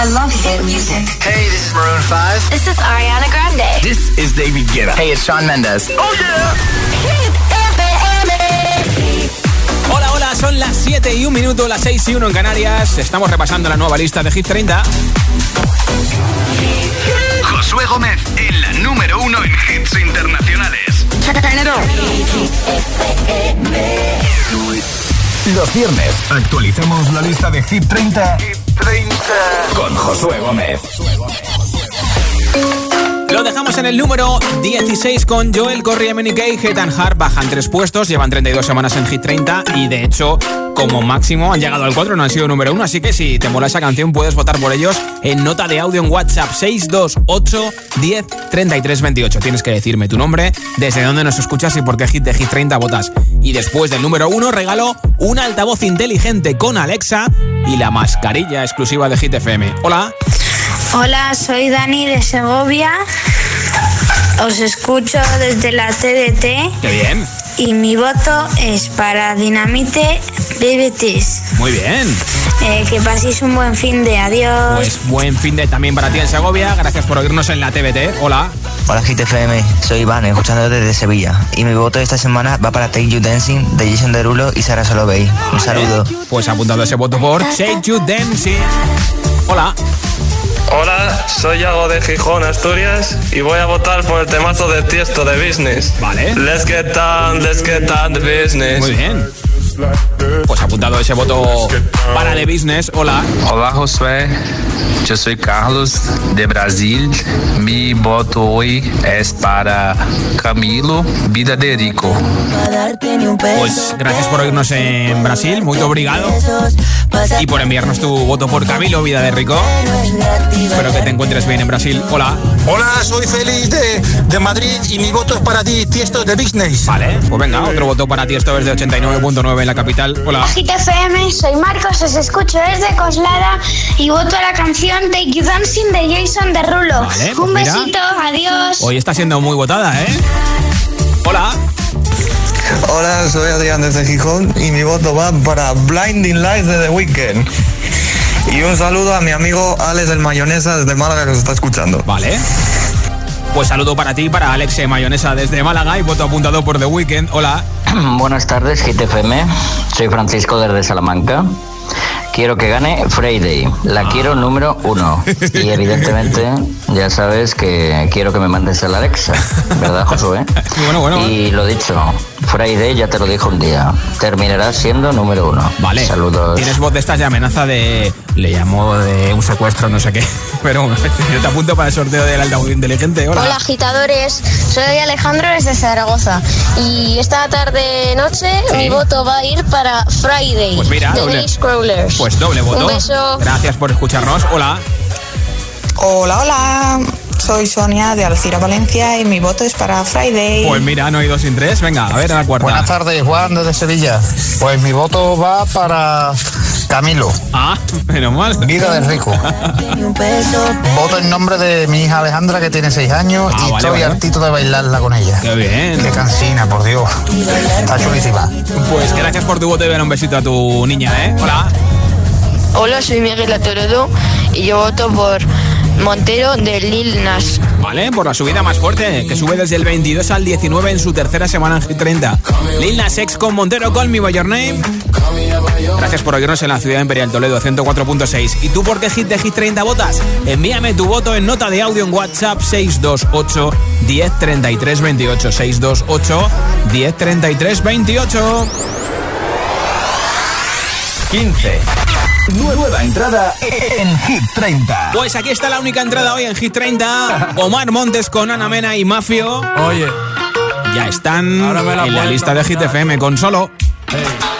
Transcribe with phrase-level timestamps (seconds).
[0.00, 1.04] I love hit music.
[1.20, 2.50] Hey, this is Maroon 5.
[2.50, 3.82] This is Ariana Grande.
[3.82, 4.96] This is David Guetta.
[4.96, 5.90] Hey, it's Shawn Mendes.
[5.92, 6.56] Oh yeah.
[7.04, 7.36] Hit
[9.92, 12.96] Hola, hola, son las 7 y 1 minuto, las 6 y 1 en Canarias.
[12.96, 14.82] Estamos repasando la nueva lista de Hit 30.
[17.42, 21.04] Josué Gómez en la número 1 en hits internacionales.
[25.54, 29.16] Los viernes actualicemos la lista de Hit 30, Hit 30.
[29.76, 30.80] con Josué Gómez.
[33.30, 37.16] Lo dejamos en el número 16 con Joel Correa, Menica y Hetan Hart.
[37.16, 40.38] Bajan tres puestos, llevan 32 semanas en Hit 30 y de hecho,
[40.80, 42.82] como máximo, han llegado al 4, no han sido número 1.
[42.82, 46.02] Así que si te mola esa canción, puedes votar por ellos en nota de audio
[46.02, 49.40] en WhatsApp 628 10 33 28.
[49.40, 52.48] Tienes que decirme tu nombre, desde dónde nos escuchas y por qué Hit de Hit
[52.48, 53.12] 30 votas.
[53.42, 57.26] Y después del número 1, regalo un altavoz inteligente con Alexa
[57.66, 59.74] y la mascarilla exclusiva de Hit FM.
[59.82, 60.14] Hola.
[60.94, 62.92] Hola, soy Dani de Segovia.
[64.46, 66.80] Os escucho desde la TDT.
[66.80, 67.26] Qué bien.
[67.60, 70.18] Y mi voto es para Dinamite
[70.60, 71.58] BBTs.
[71.58, 72.16] Muy bien.
[72.62, 74.76] Eh, que paséis un buen fin de adiós.
[74.76, 76.74] Pues buen fin de también para ti en Segovia.
[76.74, 78.22] Gracias por oírnos en la TBT.
[78.22, 78.50] Hola.
[78.88, 81.38] Hola GTFM, soy Iván, escuchando desde Sevilla.
[81.54, 84.82] Y mi voto esta semana va para Take You Dancing de Jason Derulo y Sara
[84.82, 85.30] Solovey.
[85.52, 86.04] Un saludo.
[86.30, 88.56] Pues apuntado ese voto por Take You Dancing.
[89.48, 89.74] Hola.
[90.72, 95.24] Hola, soy Yago de Gijón, Asturias, y voy a votar por el temazo de Tiesto
[95.24, 95.92] de Business.
[96.00, 96.34] Vale.
[96.36, 98.80] Let's get down, let's get down the business.
[98.80, 99.49] Muy bien.
[100.46, 101.68] Pues apuntado ese voto
[102.14, 102.90] para The Business.
[102.94, 103.22] Hola.
[103.50, 104.28] Hola Josué,
[105.06, 106.00] yo soy Carlos
[106.34, 107.10] de Brasil.
[107.60, 109.96] Mi voto hoy es para
[110.42, 112.14] Camilo Vida de Rico.
[113.58, 116.28] Pues gracias por oírnos en Brasil, muy obrigado.
[117.40, 119.60] Y por enviarnos tu voto por Camilo Vida de Rico.
[120.52, 122.02] Espero que te encuentres bien en Brasil.
[122.10, 122.36] Hola.
[122.66, 126.86] Hola, soy Félix de, de Madrid y mi voto es para ti, Tiesto de Business.
[126.86, 130.20] Vale, pues venga, otro voto para ti, esto es de 89.9 en la capital.
[130.26, 130.42] Hola.
[130.42, 133.58] Agita FM, soy Marcos, os escucho desde Coslada
[133.98, 137.02] y voto a la canción Take You Dancing de Jason Derulo.
[137.02, 137.72] Vale, pues Un mira.
[137.72, 138.78] besito, adiós.
[138.80, 140.08] Hoy está siendo muy votada, ¿eh?
[141.24, 141.52] Hola.
[142.88, 147.48] Hola, soy Adrián desde Gijón y mi voto va para Blinding Lights de The Weeknd.
[148.52, 152.02] Y un saludo a mi amigo Alex del Mayonesa desde Málaga que nos está escuchando.
[152.04, 152.36] Vale.
[153.54, 156.86] Pues saludo para ti, para Alex eh, Mayonesa desde Málaga y voto apuntado por The
[156.86, 157.28] Weeknd.
[157.32, 157.62] Hola.
[158.18, 159.46] Buenas tardes, GTFM.
[159.96, 161.44] Soy Francisco desde Salamanca.
[162.40, 163.68] Quiero que gane Friday.
[163.84, 165.22] La quiero número uno.
[165.52, 166.50] Y evidentemente,
[166.88, 169.34] ya sabes que quiero que me mandes el Alexa.
[169.78, 170.46] ¿Verdad, Josué?
[170.86, 171.28] Bueno, bueno.
[171.28, 171.94] Y lo dicho,
[172.46, 173.92] Friday ya te lo dijo un día.
[174.18, 175.70] Terminará siendo número uno.
[175.80, 176.06] Vale.
[176.06, 176.56] Saludos.
[176.56, 178.10] Tienes voz de estas de amenaza de.
[178.36, 180.24] Le llamo de un secuestro, no sé qué.
[180.62, 180.88] Pero
[181.32, 183.28] yo te apunto para el sorteo del altavoz inteligente.
[183.28, 183.42] Hola.
[183.42, 184.40] Hola agitadores,
[184.72, 186.40] soy Alejandro desde Zaragoza
[186.78, 188.76] y esta tarde noche Sí.
[188.76, 191.36] mi voto va a ir para Friday Pues mira, de doble.
[191.42, 192.16] Nate Crawlers.
[192.30, 192.86] Pues doble voto.
[192.86, 193.38] Un beso.
[193.38, 194.46] Gracias por escucharnos.
[194.52, 194.78] Hola.
[195.96, 197.00] Hola, hola.
[197.38, 200.64] Soy Sonia de Alcira, Valencia y mi voto es para Friday.
[200.68, 201.80] Pues mira, no hay dos sin tres.
[201.80, 202.64] Venga, a ver a la cuarta.
[202.66, 204.20] Buenas tardes, Juan desde Sevilla.
[204.60, 206.30] Pues mi voto va para
[206.86, 207.32] Camilo.
[207.52, 207.76] Ah,
[208.06, 208.56] menos mal.
[208.64, 209.32] Vida de rico.
[210.94, 213.90] Voto en nombre de mi hija Alejandra que tiene seis años Ah, y vale, estoy
[213.90, 214.04] vale.
[214.04, 215.40] hartito de bailarla con ella.
[215.40, 215.98] Qué bien.
[216.00, 217.10] Qué cansina, por Dios.
[217.80, 218.48] Está chulísima.
[218.92, 221.34] Pues gracias por tu voto y dar un besito a tu niña, ¿eh?
[221.40, 221.66] Hola.
[222.74, 224.08] Hola, soy Miguel Atorodo
[224.54, 225.40] y yo voto por
[226.02, 227.60] Montero de Lil Nas.
[227.80, 231.12] Vale, por la subida más fuerte, que sube desde el 22 al 19 en su
[231.12, 232.38] tercera semana en Hit 30.
[232.80, 234.80] Lil Nas X con Montero, Call Me By Your Name.
[235.98, 238.58] Gracias por oírnos en la ciudad imperial Toledo 104.6.
[238.62, 240.22] ¿Y tú por qué Hit de Hit 30 votas?
[240.46, 243.70] Envíame tu voto en nota de audio en WhatsApp 628
[244.06, 246.48] 1033 28 628
[246.92, 248.66] 1033 28
[251.30, 252.29] 15.
[252.54, 255.10] Nueva entrada en Hit 30.
[255.12, 257.52] Pues aquí está la única entrada hoy en Hit 30.
[257.56, 259.60] Omar Montes con Ana Mena y Mafio.
[259.86, 260.06] Oye.
[260.94, 263.70] Ya están la en la lista de Hit FM con solo.
[264.10, 264.59] Solo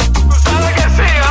[1.07, 1.30] Sabes que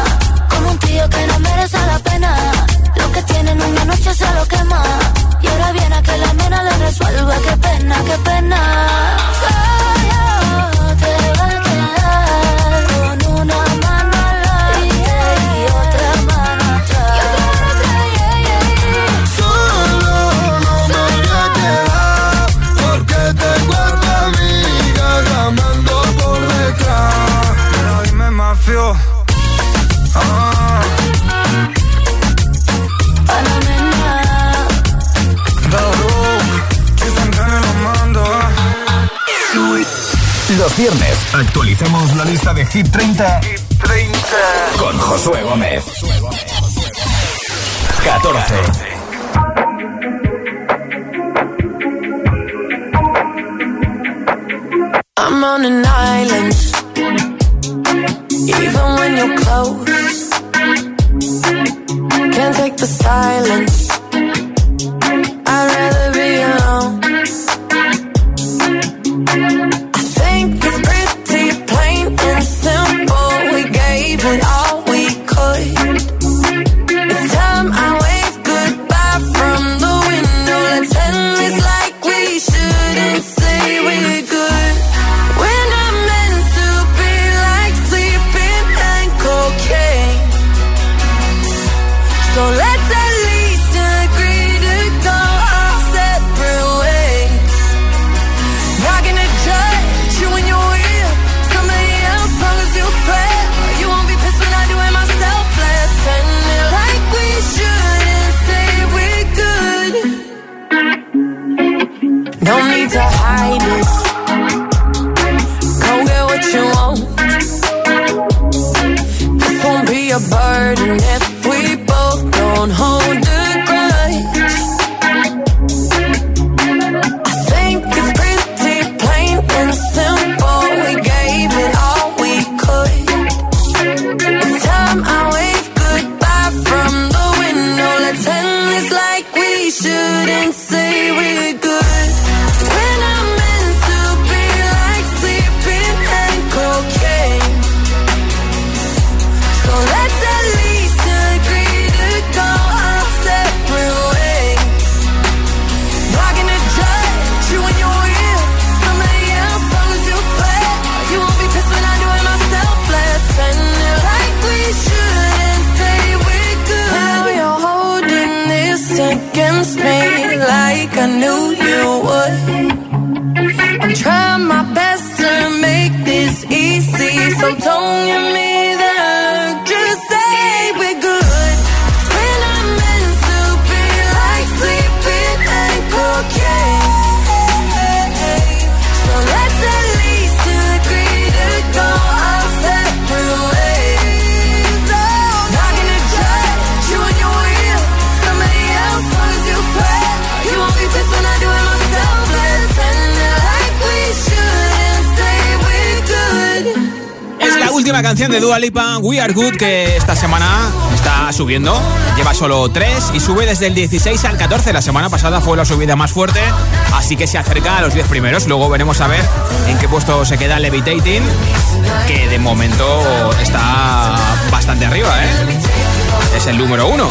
[0.85, 2.31] tío que no merece la pena.
[2.95, 4.81] Lo que tiene en una noche se lo quema.
[5.41, 8.59] Y ahora viene a que la nena le resuelva, qué pena, qué pena.
[9.41, 14.79] Solo te va a quedar con una mano adelante
[15.57, 17.77] y otra mano atrás.
[19.37, 20.13] Solo
[20.65, 22.45] no me voy a quedar
[22.81, 25.09] porque tengo a tu amiga
[26.19, 27.55] por detrás.
[27.73, 28.85] Pero dime, mafio.
[30.13, 30.70] Ah,
[40.61, 43.41] Los viernes actualicemos la lista de Hit 30,
[44.77, 45.83] con Josué Gómez.
[48.03, 48.55] 14.
[55.17, 56.55] I'm on an island.
[58.47, 60.29] Even when you're close,
[62.35, 63.80] can't take the silence.
[209.21, 211.79] Are Good, que esta semana está subiendo.
[212.17, 214.73] Lleva solo 3 y sube desde el 16 al 14.
[214.73, 216.41] La semana pasada fue la subida más fuerte,
[216.93, 218.47] así que se acerca a los 10 primeros.
[218.47, 219.23] Luego veremos a ver
[219.67, 221.21] en qué puesto se queda Levitating,
[222.07, 224.15] que de momento está
[224.51, 225.29] bastante arriba, ¿eh?
[226.35, 227.07] Es el número 1.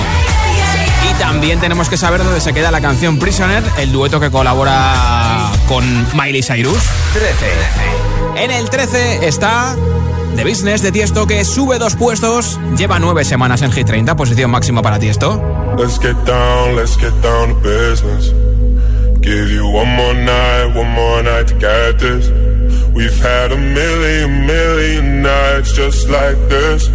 [1.11, 5.53] Y también tenemos que saber dónde se queda la canción Prisoner, el dueto que colabora
[5.69, 5.85] con
[6.17, 6.83] Miley Cyrus.
[7.13, 7.47] 13.
[8.37, 9.77] En el 13 está
[10.37, 14.51] The Business de Tiesto que sube dos puestos, lleva nueve semanas en Hit 30, posición
[14.51, 15.41] máxima para Tiesto.
[15.77, 18.33] Let's get down, let's get down to business.
[19.21, 22.31] Give you one more night, one more night to get this.
[22.95, 26.89] We've had a million, million nights just like this.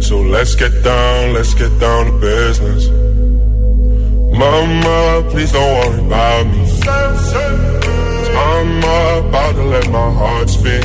[0.00, 2.88] So let's get down, let's get down to business.
[4.36, 6.64] Mama, please don't worry about me.
[8.38, 10.84] I'm about to let my heart speak.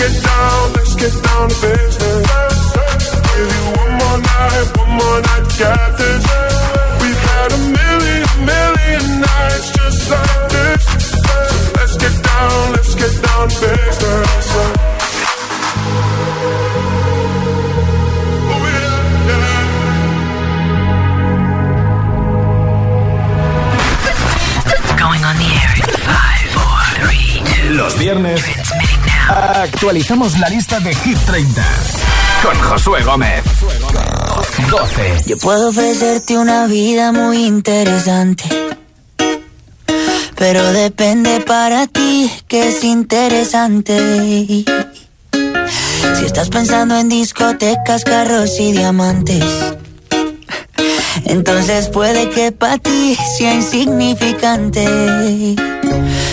[0.00, 2.72] Let's get down, let's get down to business.
[3.36, 6.24] Give you one more night, one more night to get this.
[7.02, 10.82] We've had a million, million nights just like this.
[11.76, 14.48] Let's get down, let's get down to business.
[24.96, 27.74] Going on the air in five, four, three, two.
[27.74, 28.69] Los viernes
[29.30, 31.62] actualizamos la lista de Hit 30
[32.42, 33.44] con Josué Gómez.
[34.70, 35.22] 12.
[35.26, 38.44] Yo puedo ofrecerte una vida muy interesante.
[40.36, 44.64] Pero depende para ti que es interesante.
[45.32, 49.44] Si estás pensando en discotecas, carros y diamantes.
[51.26, 54.86] Entonces puede que para ti sea insignificante.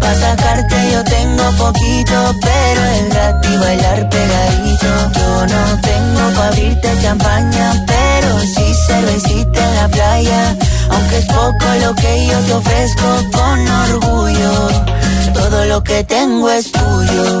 [0.00, 4.90] Pa' sacarte yo tengo poquito, pero es gratis bailar pegadito.
[5.18, 10.56] Yo no tengo pa' abrirte champaña, pero sí cervecita en la playa.
[10.90, 14.68] Aunque es poco lo que yo te ofrezco con orgullo,
[15.34, 17.40] todo lo que tengo es tuyo.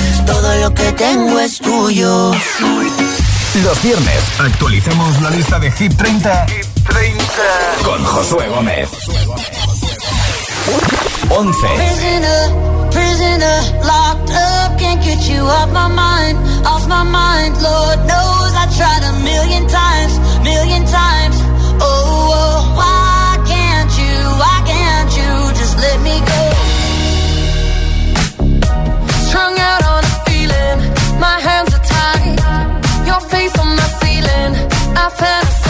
[0.31, 2.31] todo lo que tengo es tuyo.
[3.63, 6.45] Los viernes actualizamos la lista de Hit 30,
[7.83, 8.89] con Josué Gómez.
[11.29, 11.67] 11.
[11.75, 17.61] Prisoner, prisoner, locked up, can't get you off my mind, off my mind.
[17.61, 21.35] Lord knows I tried a million times, million times.
[21.81, 22.90] Oh, oh, why
[33.31, 34.53] face on my ceiling.
[35.03, 35.60] I fantasize,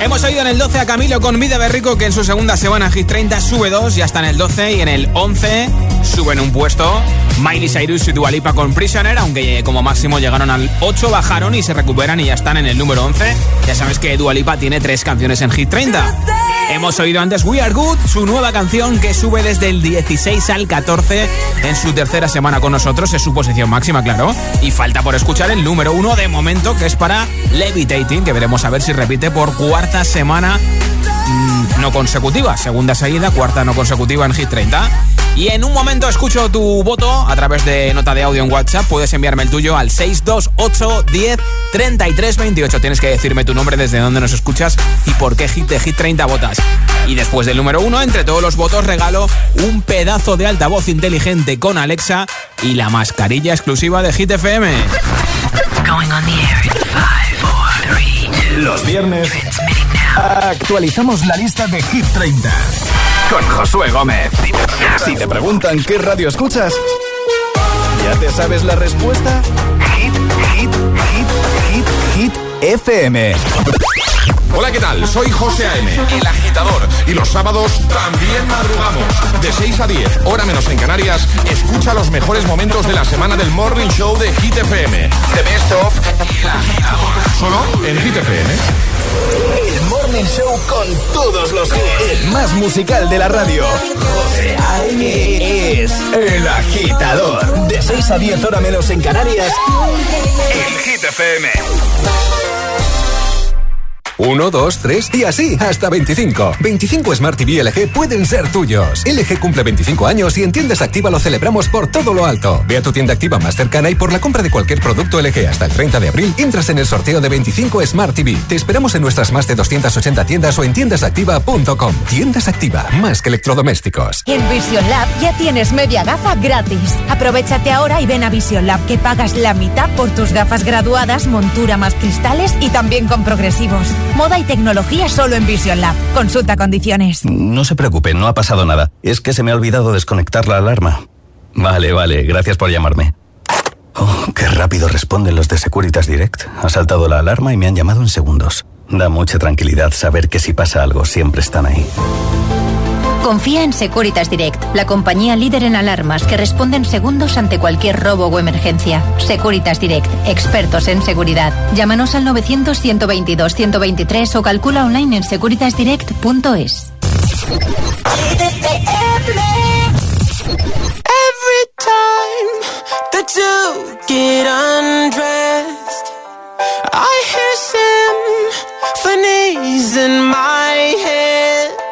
[0.00, 2.90] Hemos oído en el 12 a Camilo con Vida Berrico que en su segunda semana
[2.90, 5.70] Hit 30 sube 2, ya está en el 12 y en el 11
[6.02, 7.00] suben un puesto.
[7.40, 11.62] Miley Cyrus y Dualipa con Prisoner, aunque eh, como máximo llegaron al 8, bajaron y
[11.62, 13.34] se recuperan y ya están en el número 11.
[13.66, 16.41] Ya sabes que Dualipa tiene tres canciones en Hit 30.
[16.70, 20.66] Hemos oído antes We Are Good, su nueva canción que sube desde el 16 al
[20.66, 21.28] 14
[21.64, 24.34] en su tercera semana con nosotros, es su posición máxima, claro.
[24.62, 28.64] Y falta por escuchar el número 1 de momento, que es para Levitating, que veremos
[28.64, 30.58] a ver si repite por cuarta semana
[31.80, 32.56] no consecutiva.
[32.56, 34.88] Segunda seguida, cuarta no consecutiva en Hit 30.
[35.34, 38.84] Y en un momento escucho tu voto a través de nota de audio en WhatsApp.
[38.86, 41.40] Puedes enviarme el tuyo al 628 10
[41.72, 42.80] 33 28.
[42.80, 45.96] Tienes que decirme tu nombre, desde dónde nos escuchas y por qué hit de Hit
[45.96, 46.58] 30 votas.
[47.06, 51.58] Y después del número uno, entre todos los votos, regalo un pedazo de altavoz inteligente
[51.58, 52.26] con Alexa
[52.62, 54.70] y la mascarilla exclusiva de Hit FM.
[58.58, 59.32] Los viernes
[60.16, 62.50] actualizamos la lista de Hit 30
[63.30, 64.30] con Josué Gómez.
[65.04, 66.74] Si te preguntan qué radio escuchas,
[68.04, 69.40] ¿ya te sabes la respuesta?
[69.96, 70.14] Hit,
[70.54, 70.70] hit,
[71.10, 71.28] hit,
[71.70, 73.34] hit, hit FM.
[74.54, 75.06] Hola, ¿qué tal?
[75.08, 76.86] Soy José A.M., el agitador.
[77.06, 79.40] Y los sábados también madrugamos.
[79.40, 83.36] De 6 a 10, hora menos en Canarias, escucha los mejores momentos de la semana
[83.36, 85.08] del Morning Show de Hit FM.
[85.34, 87.14] The Best of El Agitador.
[87.38, 89.01] Solo en Hit FM.
[89.56, 92.10] El Morning Show con todos los hits.
[92.10, 93.64] El más musical de la radio.
[93.64, 95.82] José A.M.
[95.82, 97.68] es el agitador.
[97.68, 99.52] De 6 a 10, hora menos en Canarias.
[100.50, 101.50] En Hit FM.
[104.24, 106.52] 1, 2, 3 y así hasta 25.
[106.60, 109.02] 25 Smart TV LG pueden ser tuyos.
[109.04, 112.64] LG cumple 25 años y en tiendas Activa lo celebramos por todo lo alto.
[112.68, 115.48] Ve a tu tienda Activa más cercana y por la compra de cualquier producto LG
[115.48, 118.36] hasta el 30 de abril entras en el sorteo de 25 Smart TV.
[118.48, 121.94] Te esperamos en nuestras más de 280 tiendas o en tiendasactiva.com.
[122.08, 124.22] Tiendas Activa, más que electrodomésticos.
[124.26, 126.94] En Vision Lab ya tienes media gafa gratis.
[127.08, 131.26] Aprovechate ahora y ven a Vision Lab que pagas la mitad por tus gafas graduadas,
[131.26, 133.88] montura más cristales y también con progresivos.
[134.16, 135.94] Moda y tecnología solo en Vision Lab.
[136.14, 137.24] Consulta condiciones.
[137.24, 138.90] No se preocupe, no ha pasado nada.
[139.02, 141.00] Es que se me ha olvidado desconectar la alarma.
[141.54, 143.14] Vale, vale, gracias por llamarme.
[143.94, 146.44] Oh, qué rápido responden los de Securitas Direct.
[146.62, 148.64] Ha saltado la alarma y me han llamado en segundos.
[148.88, 151.86] Da mucha tranquilidad saber que si pasa algo siempre están ahí.
[153.22, 158.00] Confía en Securitas Direct, la compañía líder en alarmas que responde en segundos ante cualquier
[158.00, 159.00] robo o emergencia.
[159.18, 161.52] Securitas Direct, expertos en seguridad.
[161.74, 166.92] Llámanos al 900-122-123 o calcula online en securitasdirect.es.
[171.04, 172.62] Every time
[174.08, 176.06] get undressed,
[176.92, 177.54] I hear
[179.96, 181.91] in my head.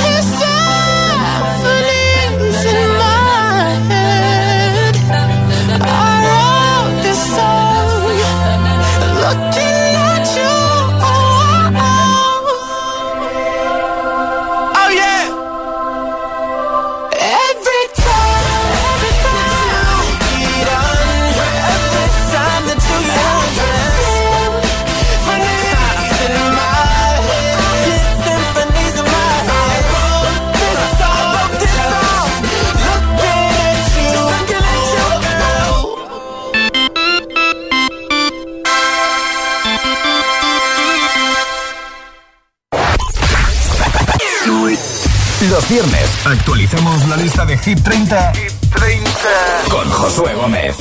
[47.11, 48.31] la lista de Hit 30,
[49.69, 50.77] con Josué Gómez.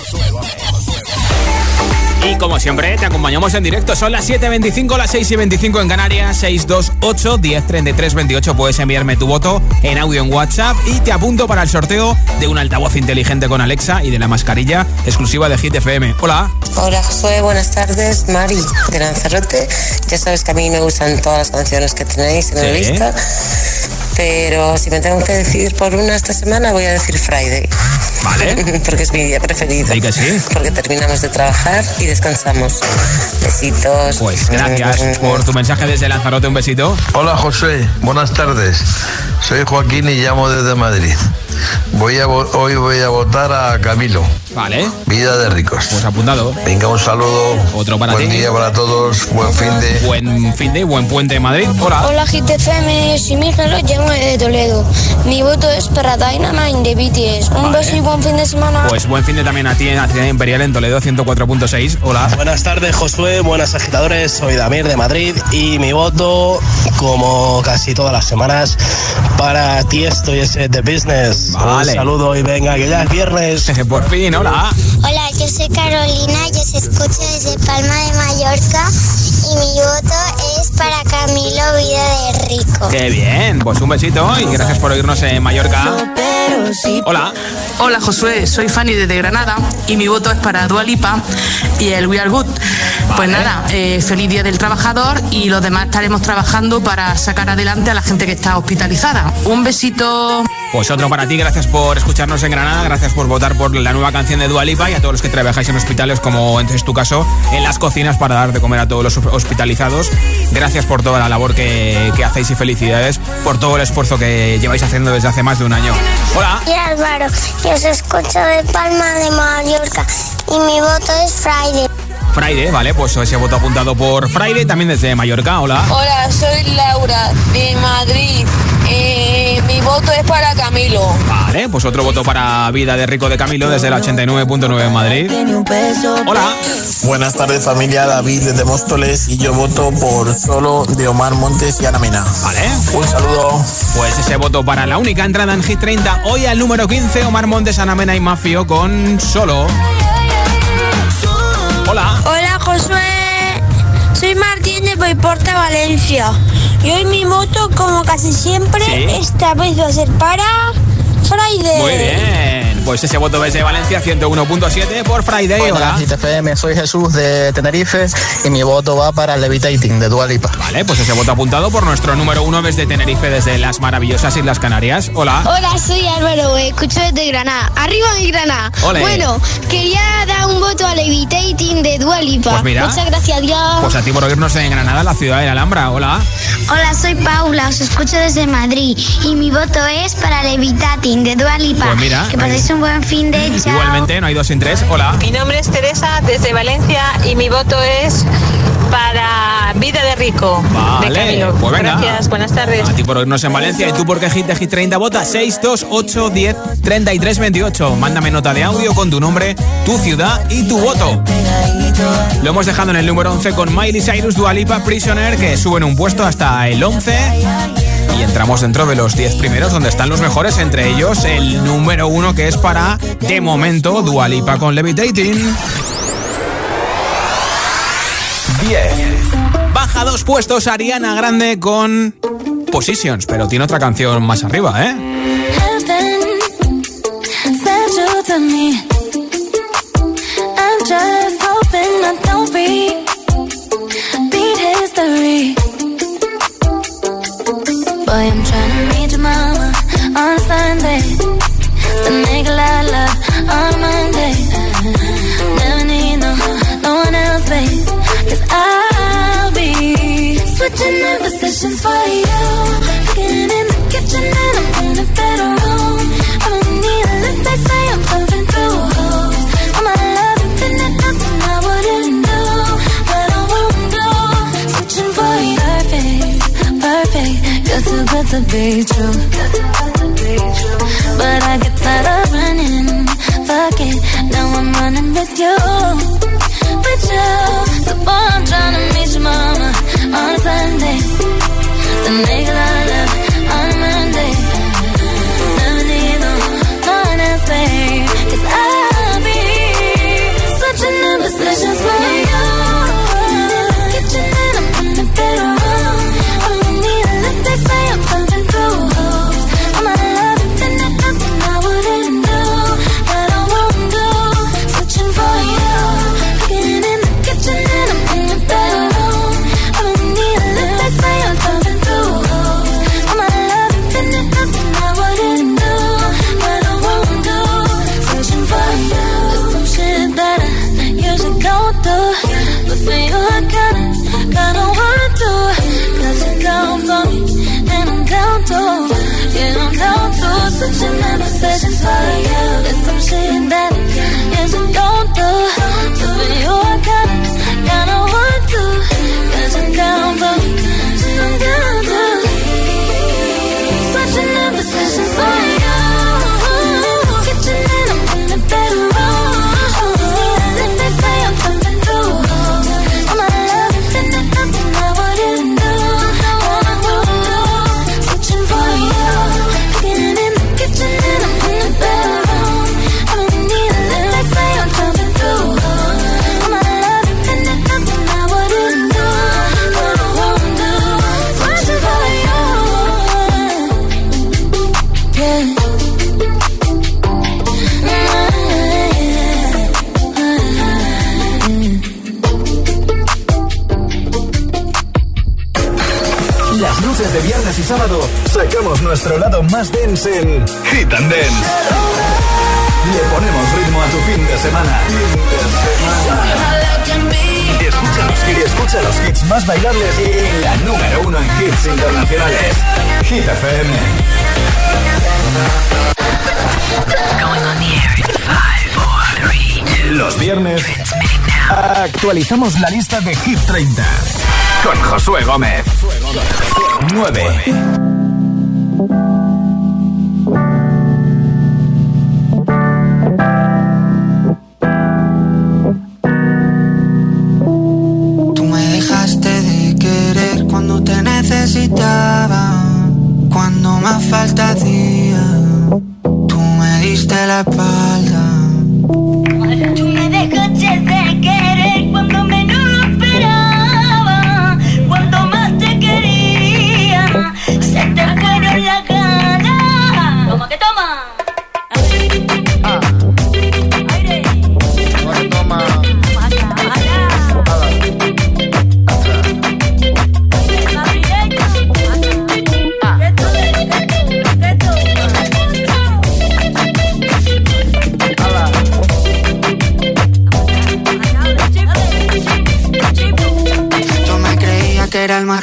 [2.22, 3.96] Y como siempre, te acompañamos en directo.
[3.96, 8.54] Son las 7.25, las 6.25 en Canarias, 628 1033 28.
[8.54, 12.46] Puedes enviarme tu voto en audio en WhatsApp y te apunto para el sorteo de
[12.46, 16.14] un altavoz inteligente con Alexa y de la mascarilla exclusiva de Hit FM.
[16.20, 16.48] Hola.
[16.76, 18.28] Hola Josué, buenas tardes.
[18.28, 18.60] Mari
[18.92, 19.66] de Lanzarote.
[20.06, 22.70] Ya sabes que a mí me gustan todas las canciones que tenéis en la Sí.
[22.90, 23.14] lista.
[24.20, 27.66] Pero si me tengo que decidir por una esta semana voy a decir Friday.
[28.22, 28.80] Vale.
[28.84, 29.94] Porque es mi día preferido.
[29.94, 30.38] ¿Y que sí?
[30.52, 32.80] Porque terminamos de trabajar y descansamos.
[33.42, 34.18] Besitos.
[34.18, 36.48] Pues gracias por tu mensaje desde Lanzarote.
[36.48, 36.94] Un besito.
[37.14, 38.82] Hola José, buenas tardes.
[39.40, 41.14] Soy Joaquín y llamo desde Madrid.
[41.92, 44.22] Voy a vo- hoy voy a votar a Camilo.
[44.54, 44.88] Vale.
[45.06, 45.86] Vida de ricos.
[45.90, 46.52] Pues apuntado.
[46.64, 47.56] Venga, un saludo.
[47.74, 48.36] Otro para Buen ti.
[48.38, 49.28] día para todos.
[49.32, 50.00] Buen fin de.
[50.06, 51.68] Buen fin de, buen puente en Madrid.
[51.80, 52.06] Hola.
[52.06, 54.84] Hola GTFM, soy Miguel, os llamo de Toledo.
[55.24, 57.48] Mi voto es para Dynamite de BTS.
[57.50, 57.78] Un Vale.
[57.78, 58.86] beso y buen fin de semana.
[58.88, 61.98] Pues buen fin de también a ti en la ciudad imperial en Toledo 104.6.
[62.02, 62.28] Hola.
[62.36, 63.40] Buenas tardes, Josué.
[63.40, 64.32] Buenas agitadores.
[64.32, 66.58] Soy Damir de Madrid y mi voto,
[66.96, 68.76] como casi todas las semanas,
[69.38, 71.52] para ti estoy ese de business.
[71.52, 71.92] Vale.
[71.92, 73.70] Un saludo y venga, que ya es viernes.
[73.88, 74.70] Por fin, hola.
[74.98, 78.90] Hola, yo soy Carolina, yo os escucho desde Palma de Mallorca
[79.44, 80.14] y mi voto
[80.58, 82.88] es para Camilo Vida de Rico.
[82.88, 83.58] Qué bien.
[83.58, 85.94] Pues un besito y gracias por oírnos en Mallorca.
[87.04, 87.34] Hola.
[87.80, 91.22] Hola Josué, soy Fanny desde Granada y mi voto es para Dua Lipa
[91.78, 92.46] y el We Are Good.
[93.16, 97.90] Pues nada, eh, feliz día del trabajador y los demás estaremos trabajando para sacar adelante
[97.90, 99.32] a la gente que está hospitalizada.
[99.44, 100.44] Un besito.
[100.72, 104.12] Pues otro para ti, gracias por escucharnos en Granada, gracias por votar por la nueva
[104.12, 106.94] canción de Dua Lipa y a todos los que trabajáis en hospitales, como es tu
[106.94, 110.08] caso, en las cocinas para dar de comer a todos los hospitalizados.
[110.52, 114.58] Gracias por toda la labor que, que hacéis y felicidades por todo el esfuerzo que
[114.60, 115.92] lleváis haciendo desde hace más de un año.
[116.36, 116.60] Hola.
[116.66, 117.26] Y Álvaro,
[117.64, 120.06] yo os escucho de Palma de Mallorca
[120.48, 121.99] y mi voto es Friday.
[122.32, 125.84] Friday, vale, pues ese voto apuntado por Friday, también desde Mallorca, hola.
[125.90, 128.46] Hola, soy Laura de Madrid.
[128.88, 131.02] Eh, mi voto es para Camilo.
[131.28, 135.30] Vale, pues otro voto para Vida de Rico de Camilo desde el 89.9 en Madrid.
[136.26, 136.56] Hola.
[137.04, 141.86] Buenas tardes familia, David desde Móstoles y yo voto por solo de Omar Montes y
[141.86, 142.24] Ana Mena.
[142.42, 142.60] Vale.
[142.94, 143.64] Un saludo.
[143.96, 146.22] Pues ese voto para la única entrada en Hit 30.
[146.24, 149.66] Hoy al número 15, Omar Montes, Ana Mena y Mafio con Solo.
[151.88, 152.20] Hola.
[152.24, 153.62] Hola Josué,
[154.18, 156.32] soy Martín de Boiporta, Valencia.
[156.84, 159.06] Y hoy mi voto, como casi siempre, Sí.
[159.20, 160.44] esta vez va a ser para
[161.24, 161.80] Friday.
[161.80, 162.69] Muy bien.
[162.90, 165.70] Pues ese voto desde Valencia, 101.7 por Friday.
[165.70, 165.96] Hola.
[166.56, 168.08] Soy Jesús de Tenerife
[168.44, 170.50] y mi voto va para Levitating de Dua Lipa.
[170.58, 174.58] Vale, pues ese voto apuntado por nuestro número uno desde Tenerife, desde las maravillosas Islas
[174.58, 175.12] Canarias.
[175.14, 175.40] Hola.
[175.46, 177.70] Hola, soy Álvaro, escucho desde Granada.
[177.76, 178.72] ¡Arriba mi Granada!
[178.82, 178.98] Ole.
[178.98, 182.50] Bueno, quería dar un voto a Levitating de Dua Lipa.
[182.50, 182.88] Pues mira.
[182.88, 183.78] Muchas gracias, adiós.
[183.82, 185.92] Pues a ti por oírnos en Granada, la ciudad de la Alhambra.
[185.92, 186.20] Hola.
[186.68, 191.56] Hola, soy Paula, os escucho desde Madrid y mi voto es para Levitating de Dua
[191.56, 191.86] Lipa.
[191.86, 193.72] Pues mira, que paséis un buen fin de chao.
[193.72, 194.84] Igualmente, no hay dos sin tres.
[194.90, 195.12] Hola.
[195.20, 198.24] Mi nombre es Teresa desde Valencia y mi voto es
[198.90, 201.54] para Vida de Rico Vale, de Camilo.
[201.60, 202.00] pues venga.
[202.00, 202.88] Gracias, buenas tardes.
[202.88, 206.30] A ti por oírnos en Valencia y tú porque Hit de Hit 30 vota 628
[206.30, 207.96] 10 33 28.
[207.96, 211.22] Mándame nota de audio con tu nombre, tu ciudad y tu voto.
[212.42, 215.84] Lo hemos dejado en el número 11 con Miley Cyrus, Dua Lipa, Prisoner, que suben
[215.84, 217.79] un puesto hasta el 11.
[218.20, 222.06] Y entramos dentro de los 10 primeros, donde están los mejores, entre ellos el número
[222.08, 225.56] 1 que es para, de momento, Dua Lipa con Levitating.
[228.60, 228.92] 10.
[229.72, 232.14] Baja dos puestos Ariana Grande con
[232.70, 235.09] Positions, pero tiene otra canción más arriba, ¿eh?
[278.50, 279.19] Be true.
[338.40, 338.94] I'm down to,
[339.34, 341.00] yeah, I'm down to switching
[341.40, 342.44] sessions for you.
[342.64, 343.72] There's some shit that,
[344.32, 345.30] yes, I don't do.
[346.00, 347.30] But you, I kinda,
[347.68, 348.62] kinda want to.
[349.32, 350.36] Cause I'm down for
[351.20, 351.69] I'm down
[398.44, 401.46] sacamos nuestro lado más dense en Hit and Dance.
[402.90, 404.80] Le ponemos ritmo a tu fin de semana.
[407.60, 412.56] Los, y escucha los hits más bailables y la número uno en hits internacionales.
[413.04, 413.74] Hit FM.
[419.90, 420.62] Los viernes
[421.50, 423.84] actualizamos la lista de Hit 30
[424.64, 425.64] con Josué Gómez.
[426.94, 427.89] 9.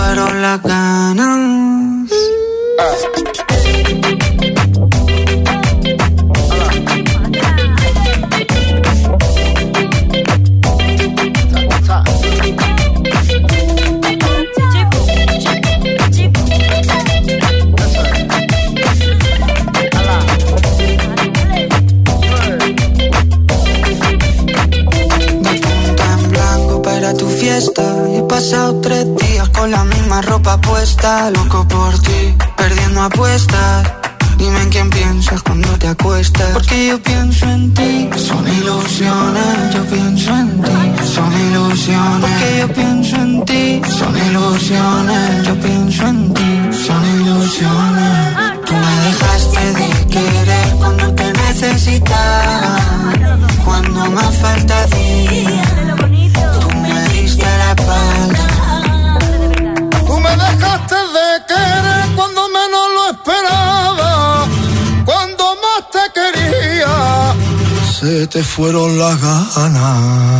[0.00, 1.59] te fueron las ganas.
[31.00, 31.39] Ropa
[68.60, 69.18] fueron las
[69.56, 70.39] ganas.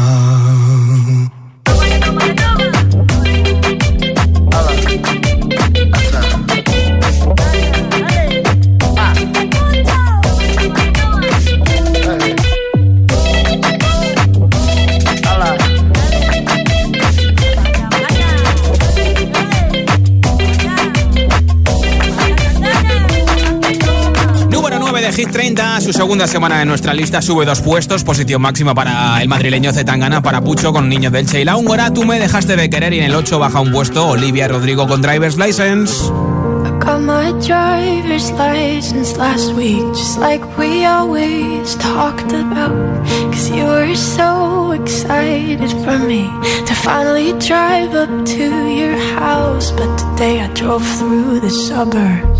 [25.31, 29.29] Hit 30, su segunda semana en nuestra lista sube dos puestos, posición máxima para el
[29.29, 32.69] madrileño Zetangana, para Pucho con Niño del Che y la húngara, tú me dejaste de
[32.69, 36.11] querer y en el 8 baja un puesto Olivia Rodrigo con driver's license
[39.17, 43.07] last week, just like we always talked about.
[43.33, 46.29] Cause you were so excited for me
[46.67, 49.71] to finally drive up to your house.
[49.73, 52.40] But today I drove through the suburbs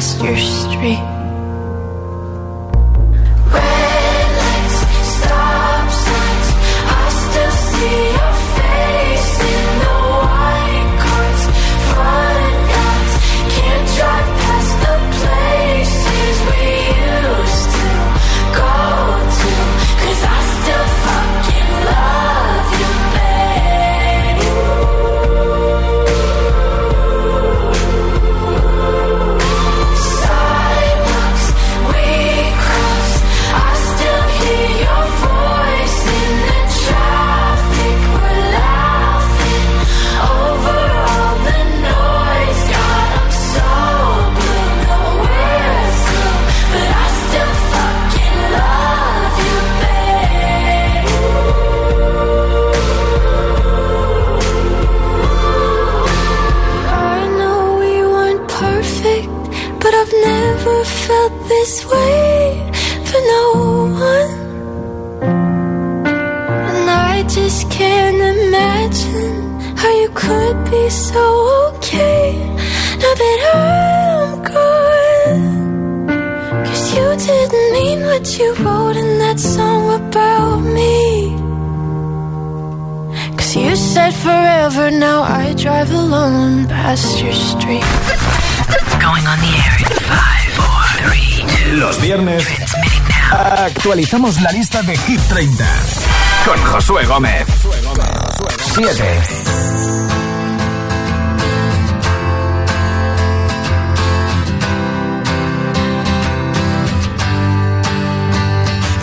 [0.00, 1.19] across your street.
[94.12, 95.64] Actualizamos la lista de Hit 30
[96.44, 97.46] con Josué Gómez.
[98.74, 99.04] 7.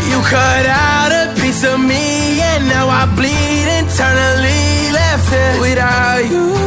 [0.10, 6.30] You cut out a piece of me and now I bleed internally left it without
[6.30, 6.67] you,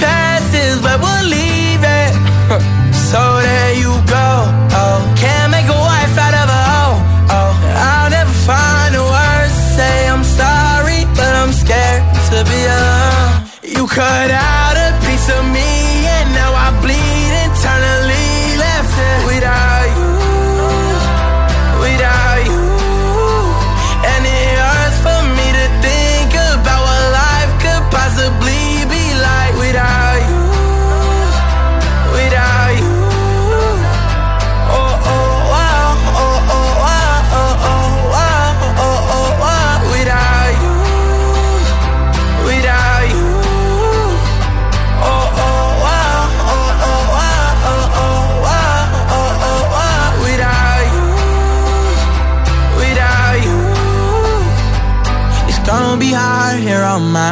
[13.91, 14.50] cut out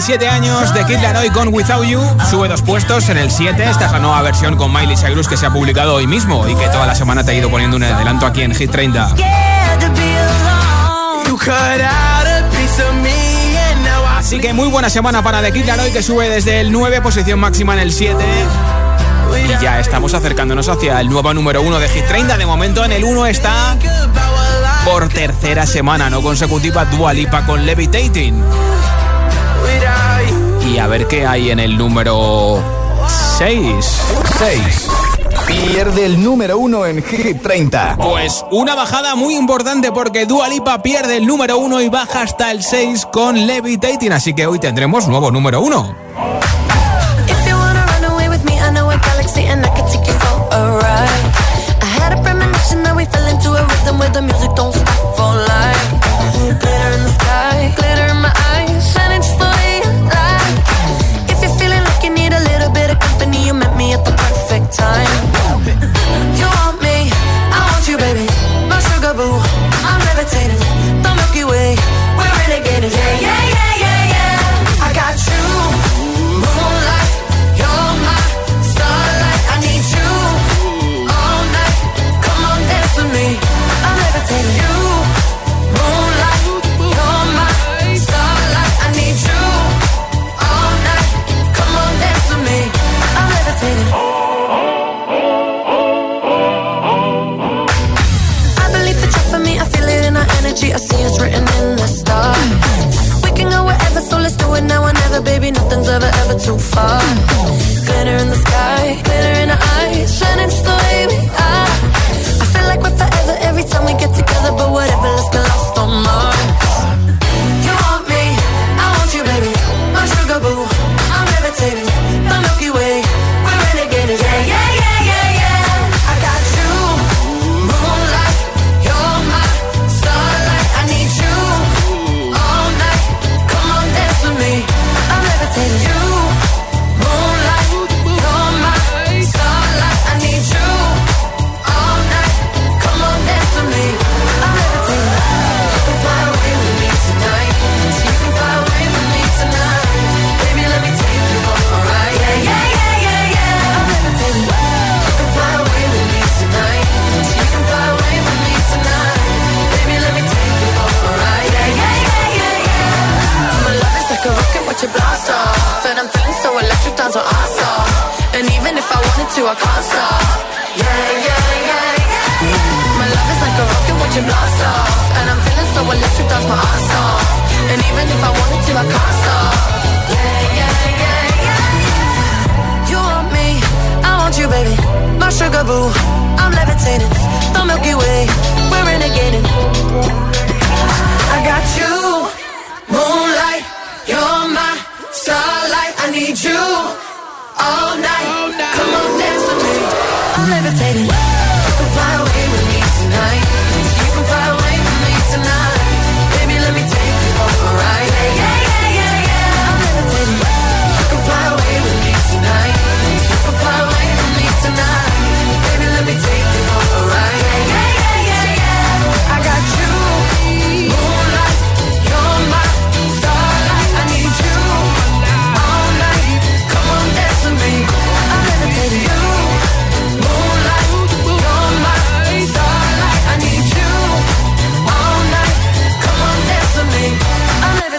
[0.00, 3.62] 27 años de Kid Laroi con Without You sube dos puestos en el 7.
[3.68, 6.54] Esta es la nueva versión con Miley Cyrus que se ha publicado hoy mismo y
[6.54, 9.14] que toda la semana te ha ido poniendo un adelanto aquí en Hit 30.
[14.16, 17.38] Así que muy buena semana para The Kid Laroi que sube desde el 9, posición
[17.38, 18.24] máxima en el 7.
[19.44, 22.38] Y ya estamos acercándonos hacia el nuevo número 1 de Hit 30.
[22.38, 23.76] De momento en el 1 está
[24.86, 28.42] por tercera semana no consecutiva Dua Lipa con Levitating.
[30.66, 32.62] Y a ver qué hay en el número
[33.38, 33.68] 6.
[34.38, 34.88] 6.
[35.46, 37.96] Pierde el número 1 en Hit 30.
[37.98, 42.62] Pues una bajada muy importante porque Dualipa pierde el número 1 y baja hasta el
[42.62, 44.12] 6 con Levitating.
[44.12, 45.96] Así que hoy tendremos nuevo número 1.
[54.20, 54.79] Music don't
[64.90, 65.06] time.
[66.38, 67.10] You want me,
[67.56, 68.26] I want you, baby.
[68.68, 69.38] My sugar boo,
[69.88, 70.79] I'm levitating.
[106.50, 106.99] so far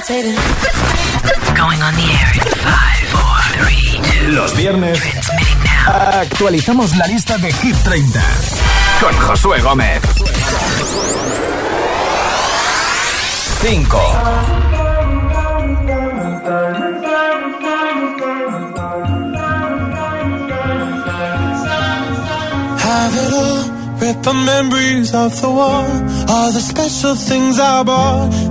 [0.02, 0.36] Levitating.
[1.56, 5.00] Going on the air in five, four, three, two, Los viernes
[5.86, 8.20] actualizamos la lista de Hit 30
[9.00, 10.02] con Josué Gómez.
[13.62, 14.00] 5.
[22.80, 23.82] have it all.
[24.02, 25.86] Rip the memories of the war,
[26.28, 28.51] all the special things I bought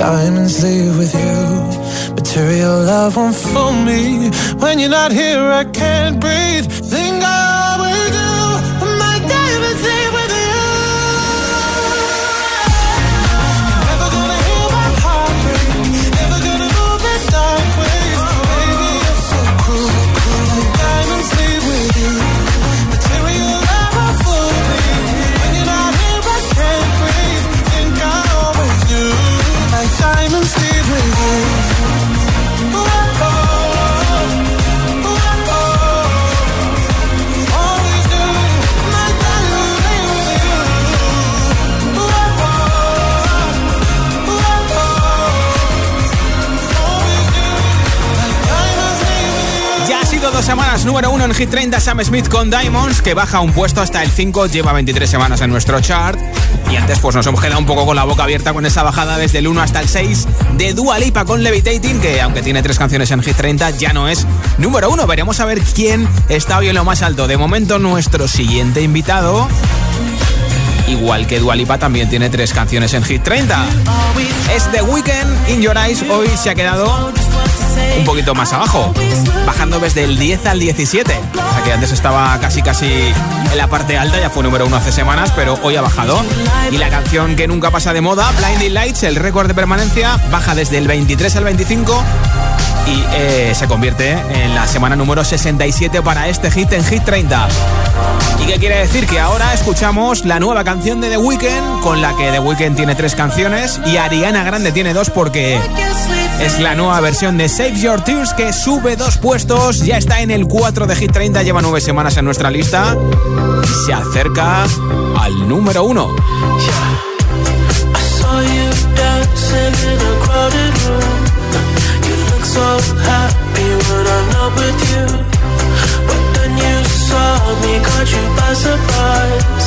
[0.00, 2.14] Diamonds leave with you.
[2.14, 4.30] Material love won't fool me.
[4.56, 6.66] When you're not here, I can't breathe.
[50.84, 54.10] Número uno en Hit 30 Sam Smith con Diamonds, que baja un puesto hasta el
[54.10, 56.18] 5, lleva 23 semanas en nuestro chart.
[56.70, 59.18] Y antes pues nos hemos quedado un poco con la boca abierta con esa bajada
[59.18, 60.26] desde el 1 hasta el 6
[60.56, 64.08] de Dua Lipa con Levitating, que aunque tiene tres canciones en Hit 30 ya no
[64.08, 64.26] es
[64.58, 65.06] número uno.
[65.06, 67.26] Veremos a ver quién está hoy en lo más alto.
[67.26, 69.48] De momento nuestro siguiente invitado...
[70.88, 73.64] Igual que Dua Lipa también tiene tres canciones en Hit 30.
[74.56, 77.12] Es The Weeknd, In Your Eyes, hoy se ha quedado
[77.98, 78.92] un poquito más abajo,
[79.46, 81.12] bajando desde el 10 al 17.
[81.12, 84.76] O sea que antes estaba casi casi en la parte alta, ya fue número uno
[84.76, 86.20] hace semanas, pero hoy ha bajado.
[86.70, 90.54] Y la canción que nunca pasa de moda, Blinding Lights, el récord de permanencia, baja
[90.54, 92.04] desde el 23 al 25
[92.86, 97.48] y eh, se convierte en la semana número 67 para este hit en Hit 30.
[98.42, 99.06] ¿Y qué quiere decir?
[99.06, 102.94] Que ahora escuchamos la nueva canción de The Weeknd, con la que The Weeknd tiene
[102.94, 105.60] tres canciones y Ariana Grande tiene dos porque
[106.40, 110.30] es la nueva versión de Save Your Tears que sube dos puestos, ya está en
[110.30, 112.96] el 4 de Hit 30, lleva nueve semanas en nuestra lista
[113.62, 116.16] y se acerca al número 1.
[126.72, 129.66] I saw me, caught you by surprise.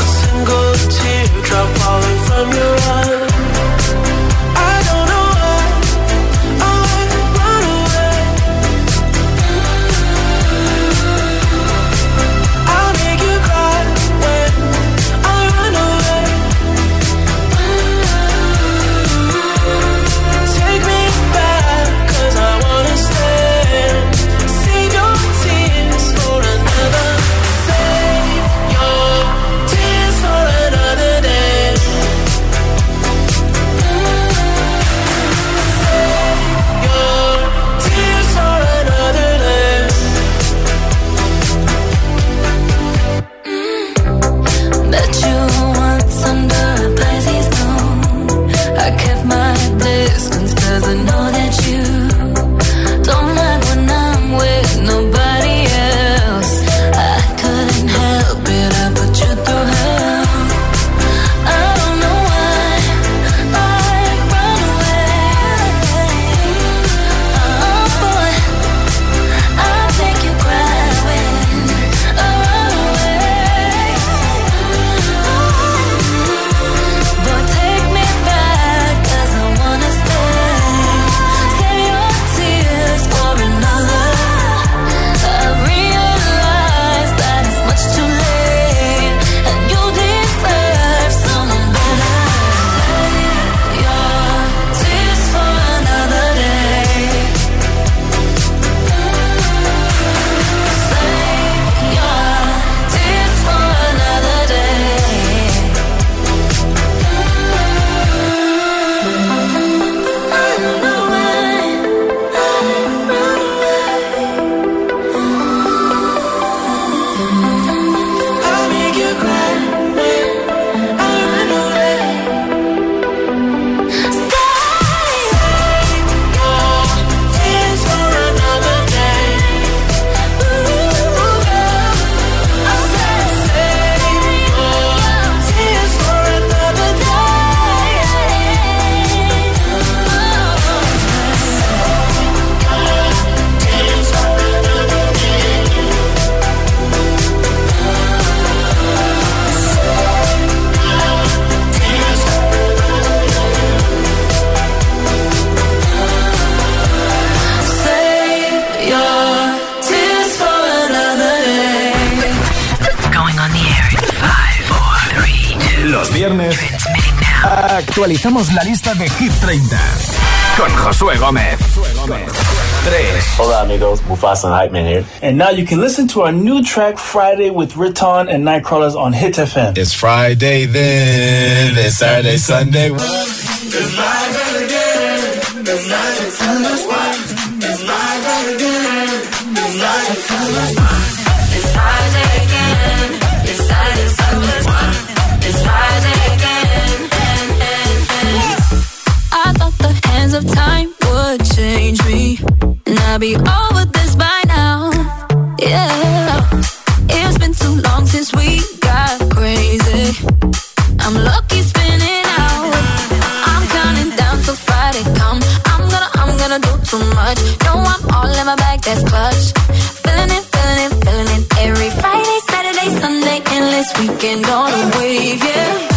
[0.00, 3.31] A single teardrop falling from your eye.
[168.02, 169.78] Actualizamos la lista de Hit 30
[170.56, 171.56] con Josué Gómez.
[172.84, 173.24] 3.
[173.38, 175.04] Hola amigos, Mufasa Nightman here.
[175.22, 179.12] And now you can listen to our new track Friday with Riton and Nightcrawlers on
[179.12, 179.78] Hit FM.
[179.78, 182.90] It's Friday then, it's Saturday, Sunday.
[182.90, 183.94] It's
[184.64, 184.82] again.
[190.74, 190.91] It's
[218.84, 219.52] that's clutch.
[220.02, 221.58] Feeling it, feeling it, feeling it.
[221.58, 225.91] Every Friday, Saturday, Sunday, endless weekend on a wave, yeah.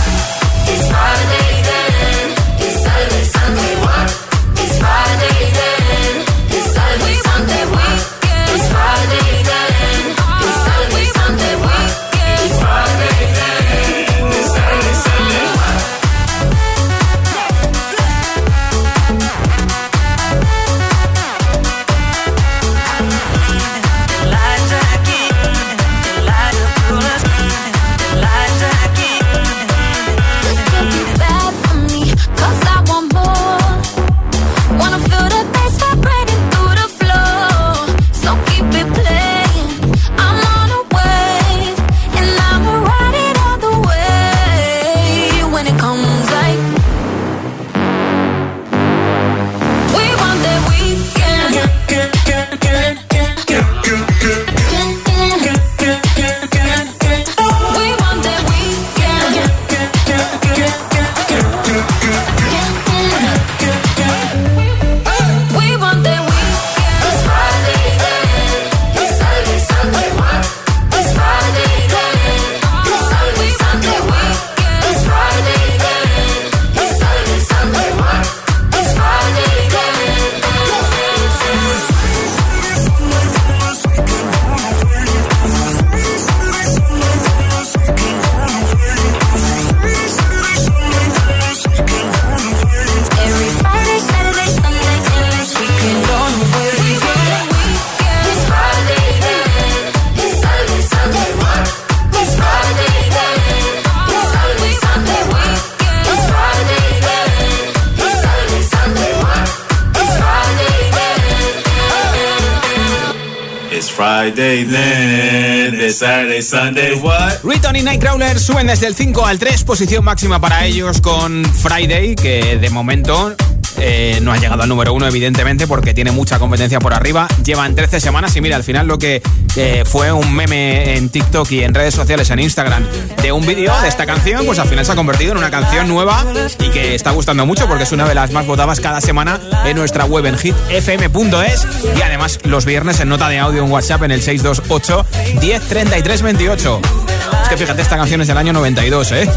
[117.73, 122.69] Nightcrawler suben desde el 5 al 3, posición máxima para ellos con Friday, que de
[122.69, 123.35] momento
[123.77, 127.27] eh, no ha llegado al número 1, evidentemente, porque tiene mucha competencia por arriba.
[127.43, 129.21] Llevan 13 semanas y mira, al final lo que
[129.55, 132.85] eh, fue un meme en TikTok y en redes sociales, en Instagram,
[133.21, 135.87] de un vídeo de esta canción, pues al final se ha convertido en una canción
[135.87, 136.23] nueva
[136.59, 139.75] y que está gustando mucho porque es una de las más votadas cada semana en
[139.75, 144.11] nuestra web en hitfm.es y además los viernes en nota de audio en WhatsApp en
[144.11, 145.05] el 628
[145.41, 147.04] 1033 28.
[147.43, 149.29] Es que fíjate, esta canción es del año 92, ¿eh?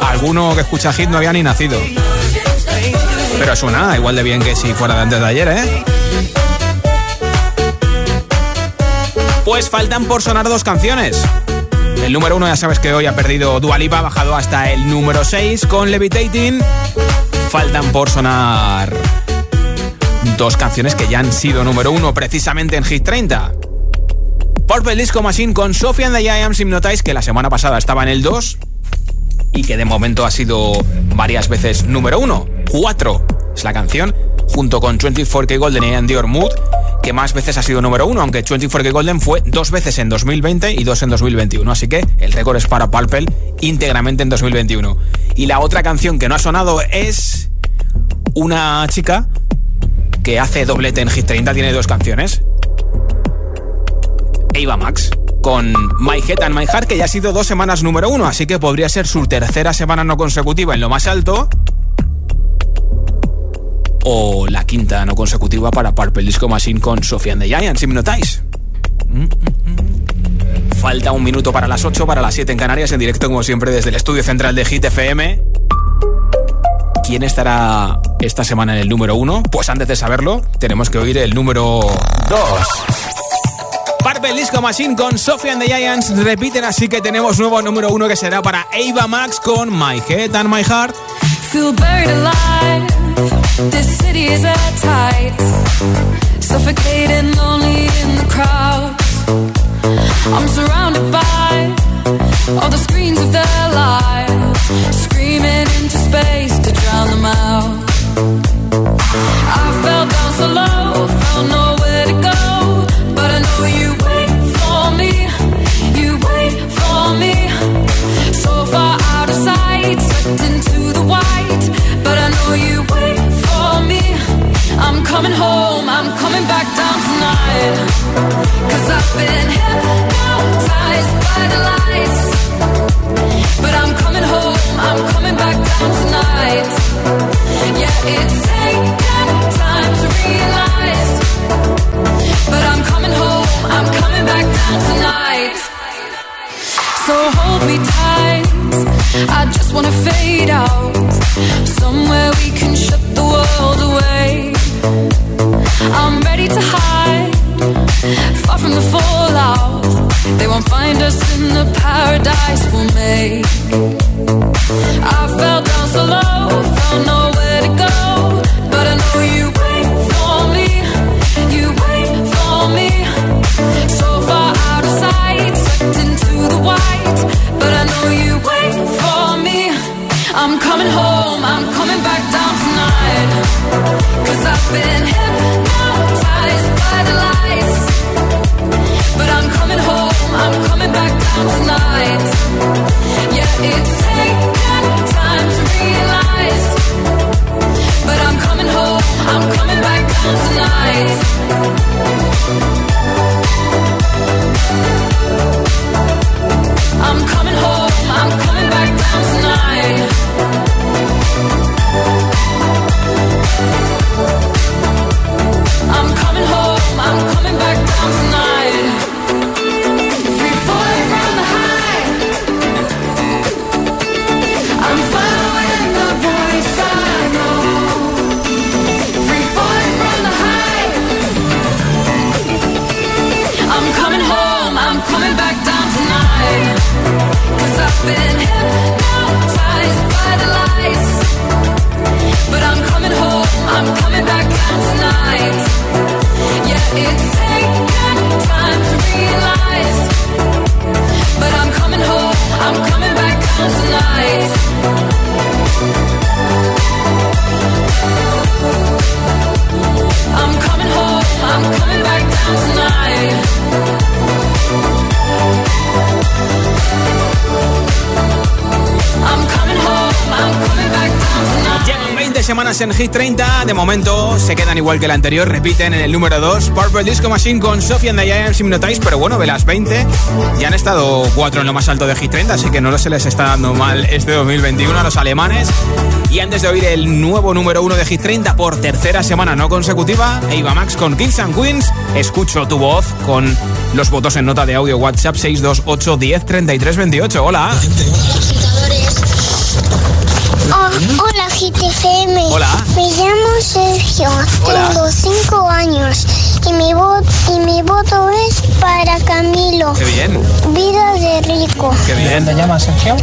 [0.00, 1.78] Alguno que escucha hit no había ni nacido.
[3.38, 5.84] Pero suena igual de bien que si fuera de antes de ayer, ¿eh?
[9.44, 11.20] Pues faltan por sonar dos canciones.
[12.04, 15.24] El número uno ya sabes que hoy ha perdido Dualipa, ha bajado hasta el número
[15.24, 16.60] 6 con Levitating.
[17.50, 18.92] Faltan por sonar
[20.36, 23.52] dos canciones que ya han sido número uno precisamente en Hit 30.
[24.74, 28.08] Purple Disco Machine con Sophie and the Giants Hypnotize, que la semana pasada estaba en
[28.08, 28.58] el 2
[29.52, 30.72] y que de momento ha sido
[31.14, 32.46] varias veces número uno.
[32.70, 34.14] 4 es la canción,
[34.48, 36.52] junto con 24K Golden y Andy Mood,
[37.02, 40.72] que más veces ha sido número uno, aunque 24K Golden fue dos veces en 2020
[40.72, 41.70] y dos en 2021.
[41.70, 43.26] Así que el récord es para Purple
[43.60, 44.96] íntegramente en 2021.
[45.36, 47.50] Y la otra canción que no ha sonado es
[48.34, 49.28] una chica
[50.24, 52.40] que hace doblete en Hit 30, tiene dos canciones.
[54.54, 55.10] Eva Max
[55.42, 58.46] con My Head and My Heart, que ya ha sido dos semanas número uno, así
[58.46, 61.48] que podría ser su tercera semana no consecutiva en lo más alto.
[64.04, 67.86] O la quinta no consecutiva para Purple Disco Machine con Sofía and the Giants, si
[67.86, 68.42] me notáis.
[69.08, 70.72] Mm, mm, mm.
[70.80, 73.70] Falta un minuto para las 8, para las 7 en Canarias, en directo como siempre
[73.70, 75.42] desde el estudio central de Hit FM.
[77.04, 79.42] ¿Quién estará esta semana en el número uno?
[79.42, 81.80] Pues antes de saberlo, tenemos que oír el número
[82.28, 83.21] 2.
[84.02, 88.08] Purple Disco Machine con Sophie and the Giants repiten, así que tenemos nuevo número uno
[88.08, 90.94] que será para Ava Max con My Head and My Heart.
[91.50, 92.86] Feel buried alive.
[93.70, 95.32] This city is at tight.
[96.40, 98.96] Suffocating, lonely in the crowd.
[100.34, 101.71] I'm surrounded by
[272.72, 273.64] semanas en Hit 30.
[273.66, 275.48] De momento se quedan igual que el anterior.
[275.48, 276.70] Repiten en el número 2.
[276.70, 279.00] Purple Disco Machine con Sophie and the Giants Hypnotize.
[279.02, 280.06] Pero bueno, de las 20
[280.58, 282.54] ya han estado 4 en lo más alto de Hit 30.
[282.54, 285.68] Así que no se les está dando mal este 2021 a los alemanes.
[286.30, 289.68] Y antes de oír el nuevo número 1 de Hit 30 por tercera semana no
[289.68, 291.92] consecutiva, Eva Max con Kings and Queens.
[292.14, 293.54] Escucho tu voz con
[293.94, 297.44] los votos en nota de audio WhatsApp 628 10 33 28.
[297.44, 297.72] Hola.
[300.92, 302.52] Hola GTFM.
[302.52, 302.68] Hola.
[302.94, 304.28] Me llamo Sergio.
[304.66, 304.90] Hola.
[304.90, 306.26] Tengo 5 años
[306.68, 309.94] y mi, voto y mi voto es para Camilo.
[309.94, 310.38] Qué bien.
[310.74, 311.94] Vida de rico.
[312.06, 312.44] Qué bien.
[312.44, 313.16] ¿Te llamas Sergio?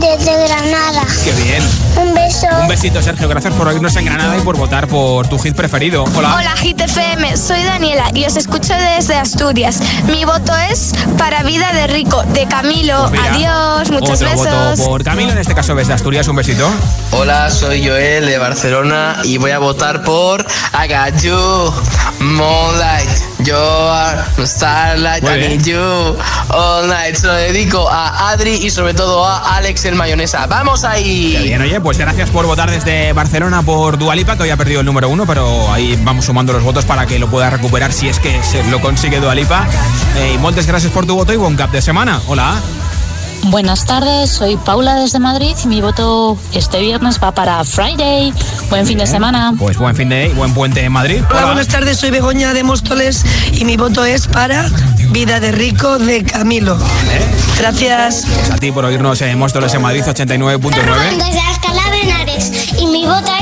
[0.00, 1.02] Desde Granada.
[1.24, 1.62] Qué bien.
[1.96, 2.46] Un beso.
[2.60, 3.28] Un besito, Sergio.
[3.28, 6.04] Gracias por oírnos en Granada y por votar por tu hit preferido.
[6.14, 6.36] Hola.
[6.36, 9.80] Hola GTFM, soy Daniela y os escucho desde Asturias.
[10.06, 13.06] Mi voto es para Vida de Rico, de Camilo.
[13.10, 14.78] Pues Adiós, muchos Otro besos.
[14.78, 16.26] voto por Camilo, en este caso desde Asturias.
[16.28, 16.68] Un besito.
[17.12, 20.40] Hola, soy Joel de Barcelona y voy a votar por
[20.72, 21.72] I got you,
[22.20, 23.08] Moonlight,
[23.44, 26.16] you are the starlight, Muy I need you
[26.50, 27.16] all night.
[27.16, 30.46] Se lo dedico a Adri y sobre todo a Alex el mayonesa.
[30.46, 31.34] ¡Vamos ahí!
[31.36, 34.80] Qué bien, oye, pues gracias por votar desde Barcelona por Dualipa, que hoy ha perdido
[34.80, 38.08] el número uno, pero ahí vamos sumando los votos para que lo pueda recuperar si
[38.08, 39.66] es que se lo consigue Dualipa.
[40.16, 42.20] Eh, y muchas gracias por tu voto y buen cap de semana.
[42.26, 42.60] Hola.
[43.44, 48.32] Buenas tardes, soy Paula desde Madrid y mi voto este viernes va para Friday.
[48.70, 49.52] Buen fin de semana.
[49.58, 51.22] Pues buen fin de y buen puente en Madrid.
[51.30, 54.70] Hola, buenas tardes, soy Begoña de Móstoles y mi voto es para
[55.10, 56.78] Vida de Rico de Camilo.
[57.58, 58.24] Gracias.
[58.32, 61.16] Pues a ti por oírnos en Móstoles en Madrid 89.9.
[61.16, 63.30] Desde Alcalá de Henares y mi voto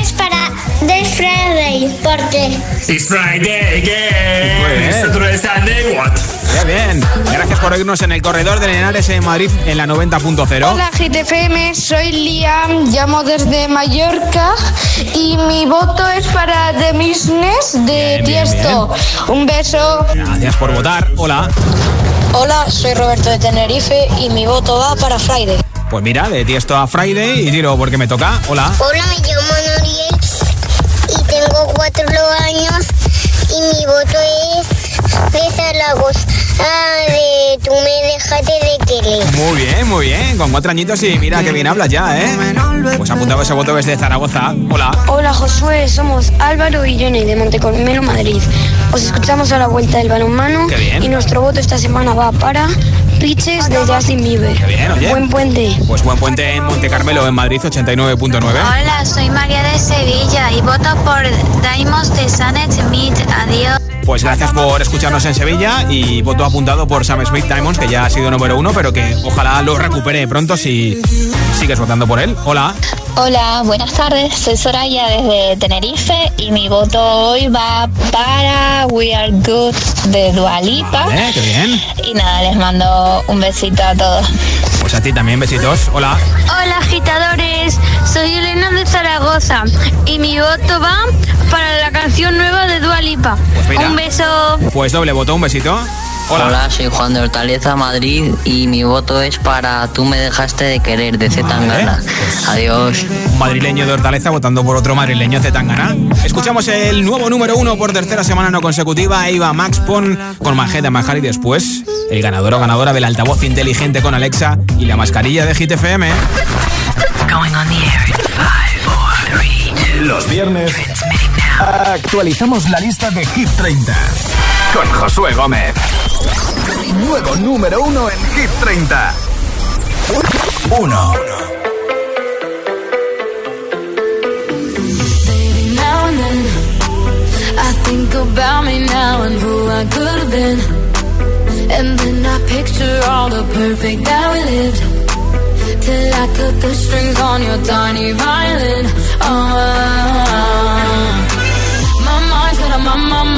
[1.15, 2.57] Friday porque
[2.87, 4.61] It's Friday again.
[4.61, 6.11] Pues, It's Saturday, Sunday, what?
[6.53, 7.01] Qué bien.
[7.31, 10.73] Gracias por oírnos en el corredor de Henares en Madrid en la 90.0.
[10.73, 14.53] Hola GTFM, soy Liam, llamo desde Mallorca
[15.15, 18.93] y mi voto es para The Business de Bien, bien, Tiesto.
[19.27, 20.05] Un beso.
[20.13, 21.07] Gracias por votar.
[21.17, 21.49] Hola.
[22.33, 25.57] Hola, soy Roberto de Tenerife y mi voto va para Friday.
[25.89, 28.39] Pues mira, de Tiesto a Friday y tiro porque me toca.
[28.47, 28.71] Hola.
[28.79, 29.70] Hola, me llamo
[31.45, 32.05] tengo cuatro
[32.45, 32.85] años
[33.49, 34.17] y mi voto
[34.59, 36.19] es de Zaragoza,
[37.07, 39.25] de tú me dejaste de querer.
[39.35, 40.37] Muy bien, muy bien.
[40.37, 42.53] Con cuatro añitos y mira que bien hablas ya, ¿eh?
[42.97, 44.53] Pues apuntado ese voto desde Zaragoza.
[44.69, 44.91] Hola.
[45.07, 48.41] Hola Josué, somos Álvaro y Johnny de Montecolmelo, Madrid.
[48.93, 51.01] Os escuchamos a la vuelta del balonmano Qué bien.
[51.03, 52.67] y nuestro voto esta semana va para
[53.21, 54.57] Pitches de Justin Bieber.
[54.57, 55.09] Qué bien, oye.
[55.09, 55.77] Buen puente.
[55.87, 58.39] Pues buen puente en Monte Carmelo, en Madrid, 89.9.
[58.39, 61.21] Hola, soy María de Sevilla y voto por
[61.61, 63.13] Daimos de Sanet Smith.
[63.37, 63.77] Adiós.
[64.11, 68.03] Pues gracias por escucharnos en Sevilla y voto apuntado por Sam Smith Diamonds, que ya
[68.03, 71.01] ha sido número uno, pero que ojalá lo recupere pronto si
[71.57, 72.35] sigues votando por él.
[72.43, 72.73] Hola.
[73.15, 74.35] Hola, buenas tardes.
[74.35, 79.75] Soy Soraya desde Tenerife y mi voto hoy va para We Are Good
[80.07, 81.05] de Dualipa.
[81.05, 81.81] Vale, qué bien.
[82.05, 84.27] Y nada, les mando un besito a todos.
[84.81, 85.89] Pues a ti también, besitos.
[85.93, 86.19] Hola.
[86.43, 87.79] Hola agitadores,
[88.11, 89.63] soy Elena de Zaragoza
[90.05, 91.05] y mi voto va
[91.49, 93.37] para la canción nueva de Dua Lipa.
[93.53, 93.89] Pues mira.
[93.89, 94.59] Un beso.
[94.73, 95.79] Pues doble voto, un besito.
[96.29, 96.69] Hola.
[96.69, 101.17] soy Juan de Hortaleza, Madrid, y mi voto es para Tú me dejaste de querer,
[101.17, 102.01] de Z Tangana.
[102.47, 103.05] Adiós.
[103.33, 105.95] Un madrileño de Hortaleza votando por otro madrileño de Tangana.
[106.23, 109.27] Escuchamos el nuevo número uno por tercera semana no consecutiva.
[109.27, 114.01] Eva Max Pon con Majeda Majar y después el ganador o ganadora del altavoz inteligente
[114.01, 116.09] con Alexa y la mascarilla de Hit FM.
[120.01, 120.73] Los viernes
[121.61, 123.93] actualizamos la lista de Hit 30
[124.73, 125.73] con Josué Gómez.
[127.05, 129.13] Nuevo número uno en Hit 30.
[130.69, 131.13] 1.
[135.27, 136.45] Baby, now and then
[137.57, 140.59] I think about me now and who I could have been.
[141.71, 144.81] And then I picture all the perfect that we lived.
[145.81, 148.85] Till I cut the strings on your tiny violin.
[149.21, 150.80] Oh,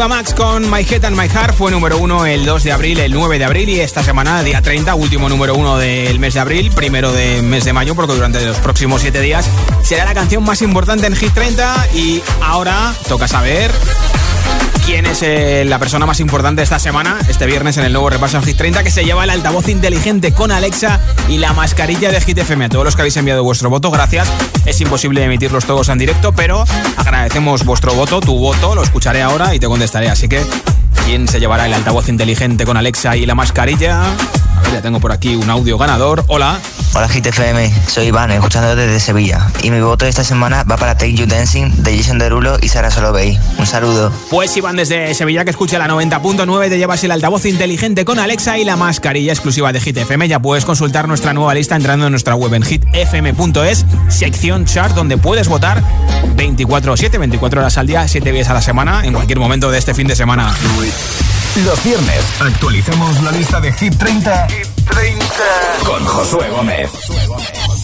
[0.00, 1.56] 1 Iba Max con My Head and My Heart.
[1.56, 3.68] Fue número 1 el 2 de abril, el 9 de abril.
[3.68, 7.66] Y esta semana, día 30, último número 1 del mes de abril, primero del mes
[7.66, 9.46] de mayo, porque durante los próximos 7 días
[9.82, 13.70] será la canción más importante en Hit 30 y ahora toca saber
[14.90, 18.42] quién es eh, la persona más importante esta semana, este viernes en el nuevo repaso
[18.42, 20.98] Hit 30, que se lleva el altavoz inteligente con Alexa
[21.28, 22.68] y la mascarilla de Hit FM.
[22.70, 24.28] Todos los que habéis enviado vuestro voto, gracias.
[24.66, 26.64] Es imposible emitirlos todos en directo, pero
[26.96, 30.10] agradecemos vuestro voto, tu voto, lo escucharé ahora y te contestaré.
[30.10, 30.44] Así que,
[31.04, 34.02] ¿quién se llevará el altavoz inteligente con Alexa y la mascarilla?
[34.02, 36.24] A ver, ya tengo por aquí un audio ganador.
[36.26, 36.58] Hola.
[36.92, 39.46] Hola GTFM, soy Iván, escuchando desde Sevilla.
[39.62, 42.90] Y mi voto esta semana va para Take You Dancing de Jason Derulo y Sara
[42.90, 43.38] Solovey.
[43.58, 44.12] Un saludo.
[44.28, 48.58] Pues Iván desde Sevilla que escucha la 90.9 te llevas el altavoz inteligente con Alexa
[48.58, 50.26] y la mascarilla exclusiva de Hit FM.
[50.26, 55.16] Ya puedes consultar nuestra nueva lista entrando en nuestra web en hitfm.es, sección chart donde
[55.16, 55.80] puedes votar
[56.36, 59.94] 24/7, 24 horas al día, 7 días a la semana, en cualquier momento de este
[59.94, 60.52] fin de semana.
[61.64, 65.26] Los viernes actualizamos la lista de Hit 30, Hit 30.
[65.86, 67.79] con Josué Gómez.